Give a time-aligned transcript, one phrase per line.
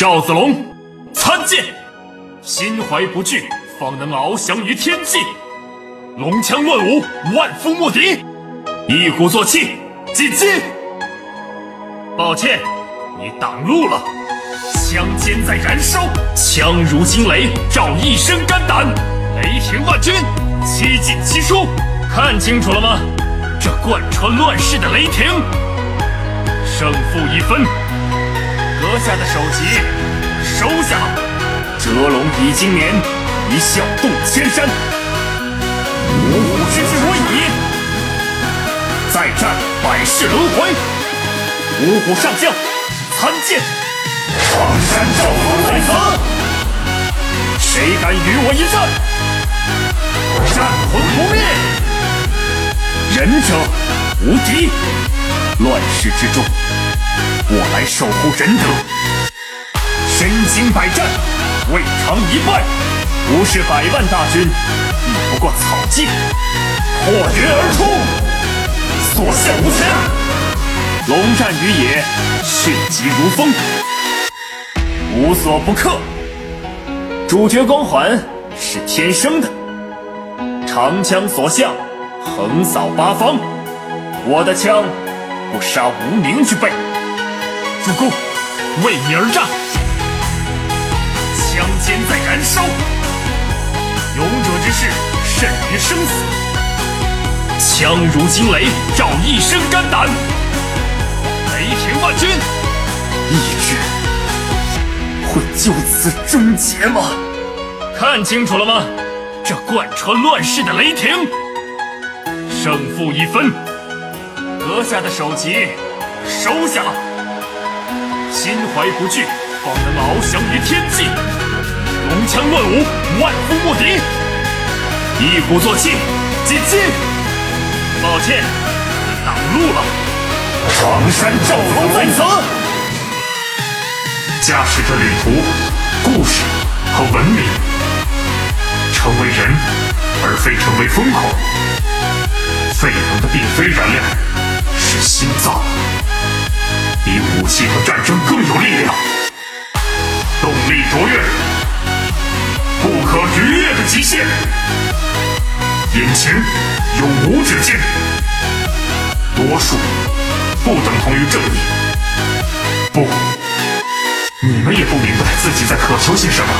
[0.00, 0.64] 赵子龙
[1.12, 1.62] 参见。
[2.40, 3.46] 心怀不惧，
[3.78, 5.18] 方能翱翔于天际。
[6.16, 7.04] 龙枪乱舞，
[7.36, 8.24] 万夫莫敌。
[8.88, 9.72] 一鼓作气，
[10.14, 10.46] 进击。
[12.16, 12.60] 抱歉，
[13.18, 14.02] 你挡路了。
[14.72, 18.86] 枪尖在燃烧，枪如惊雷，照一身肝胆。
[19.42, 20.14] 雷霆万钧，
[20.64, 21.66] 七进七出，
[22.10, 23.00] 看清楚了吗？
[23.60, 25.26] 这贯穿乱世的雷霆。
[26.64, 27.66] 胜负已分，
[28.80, 29.78] 阁下的首级
[30.42, 30.96] 收下。
[31.78, 32.94] 折龙已经年，
[33.50, 34.66] 一笑动千山。
[36.08, 37.44] 五虎之志我已，
[39.12, 39.42] 再战
[39.82, 40.72] 百世轮回。
[41.82, 42.52] 五虎上将
[43.18, 43.60] 参见。
[44.48, 44.50] 常
[44.88, 45.88] 山赵龙在此，
[47.58, 48.74] 谁敢与我一战？
[50.54, 50.56] 战
[50.90, 51.38] 魂不灭，
[53.16, 53.48] 仁者
[54.22, 54.48] 无敌。
[55.58, 56.42] 乱世之中，
[57.52, 58.62] 我来守护仁德。
[60.06, 61.04] 身经百战，
[61.72, 62.62] 未尝一败。
[63.26, 66.06] 不是百万大军，亦不过草芥。
[67.02, 67.82] 破云而出，
[69.12, 69.82] 所向无前。
[71.08, 72.04] 龙战于野，
[72.44, 73.52] 迅疾如风，
[75.16, 75.98] 无所不克。
[77.26, 78.16] 主角光环
[78.56, 79.48] 是天生的，
[80.68, 81.72] 长枪所向，
[82.24, 83.36] 横扫八方。
[84.24, 84.84] 我的枪。
[85.52, 86.70] 不杀无名之辈，
[87.82, 88.08] 主公
[88.84, 89.44] 为你而战，
[91.34, 92.62] 枪尖在燃烧，
[94.16, 94.90] 勇者之事
[95.24, 96.12] 甚于生死，
[97.58, 100.06] 枪如惊雷，照一身肝胆，
[101.54, 102.28] 雷霆万钧，
[103.30, 103.32] 意
[103.64, 103.76] 志
[105.26, 107.00] 会就此终结吗？
[107.98, 108.84] 看清楚了吗？
[109.42, 111.26] 这贯穿乱世的雷霆，
[112.62, 113.50] 胜负已分。
[114.58, 115.68] 阁下的首级
[116.28, 116.92] 收下了，
[118.42, 119.26] 心怀不惧，
[119.62, 121.04] 方能翱翔于天际。
[122.08, 122.86] 龙枪乱舞，
[123.20, 124.00] 万夫莫敌。
[125.20, 125.90] 一鼓作气，
[126.46, 126.78] 进击。
[128.02, 128.42] 抱歉，
[129.26, 129.82] 挡路了。
[130.72, 132.22] 常山赵龙在此，
[134.40, 135.30] 驾驶着旅途、
[136.02, 136.40] 故事
[136.94, 137.44] 和文明，
[138.94, 139.54] 成为人，
[140.24, 141.22] 而非成为疯狂。
[142.72, 144.00] 沸腾的并非燃料。
[144.78, 145.60] 是心脏，
[147.40, 148.94] 武器和战争更有力量，
[150.42, 151.18] 动力卓越，
[152.82, 154.26] 不可逾越的极限，
[155.94, 156.30] 引擎
[156.98, 157.76] 永无止境。
[159.34, 159.76] 多数
[160.62, 161.58] 不等同于正义，
[162.92, 163.08] 不，
[164.42, 166.52] 你们也不明白自己在渴求些什么。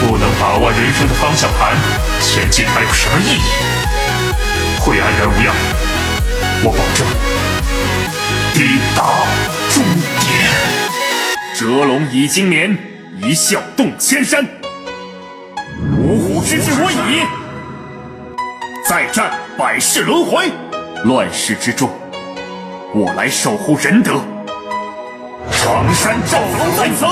[0.00, 1.76] 不能把握人生的方向盘，
[2.20, 4.80] 前进还有什么意义？
[4.80, 5.54] 会安然无恙。
[6.64, 7.06] 我保证
[11.58, 12.76] 折龙已经年，
[13.22, 14.46] 一笑动千山。
[15.98, 17.24] 五虎之志我已，
[18.86, 20.52] 再战百世轮回。
[21.04, 21.88] 乱世之中，
[22.94, 24.20] 我来守护仁德。
[25.50, 27.06] 常山赵龙在此。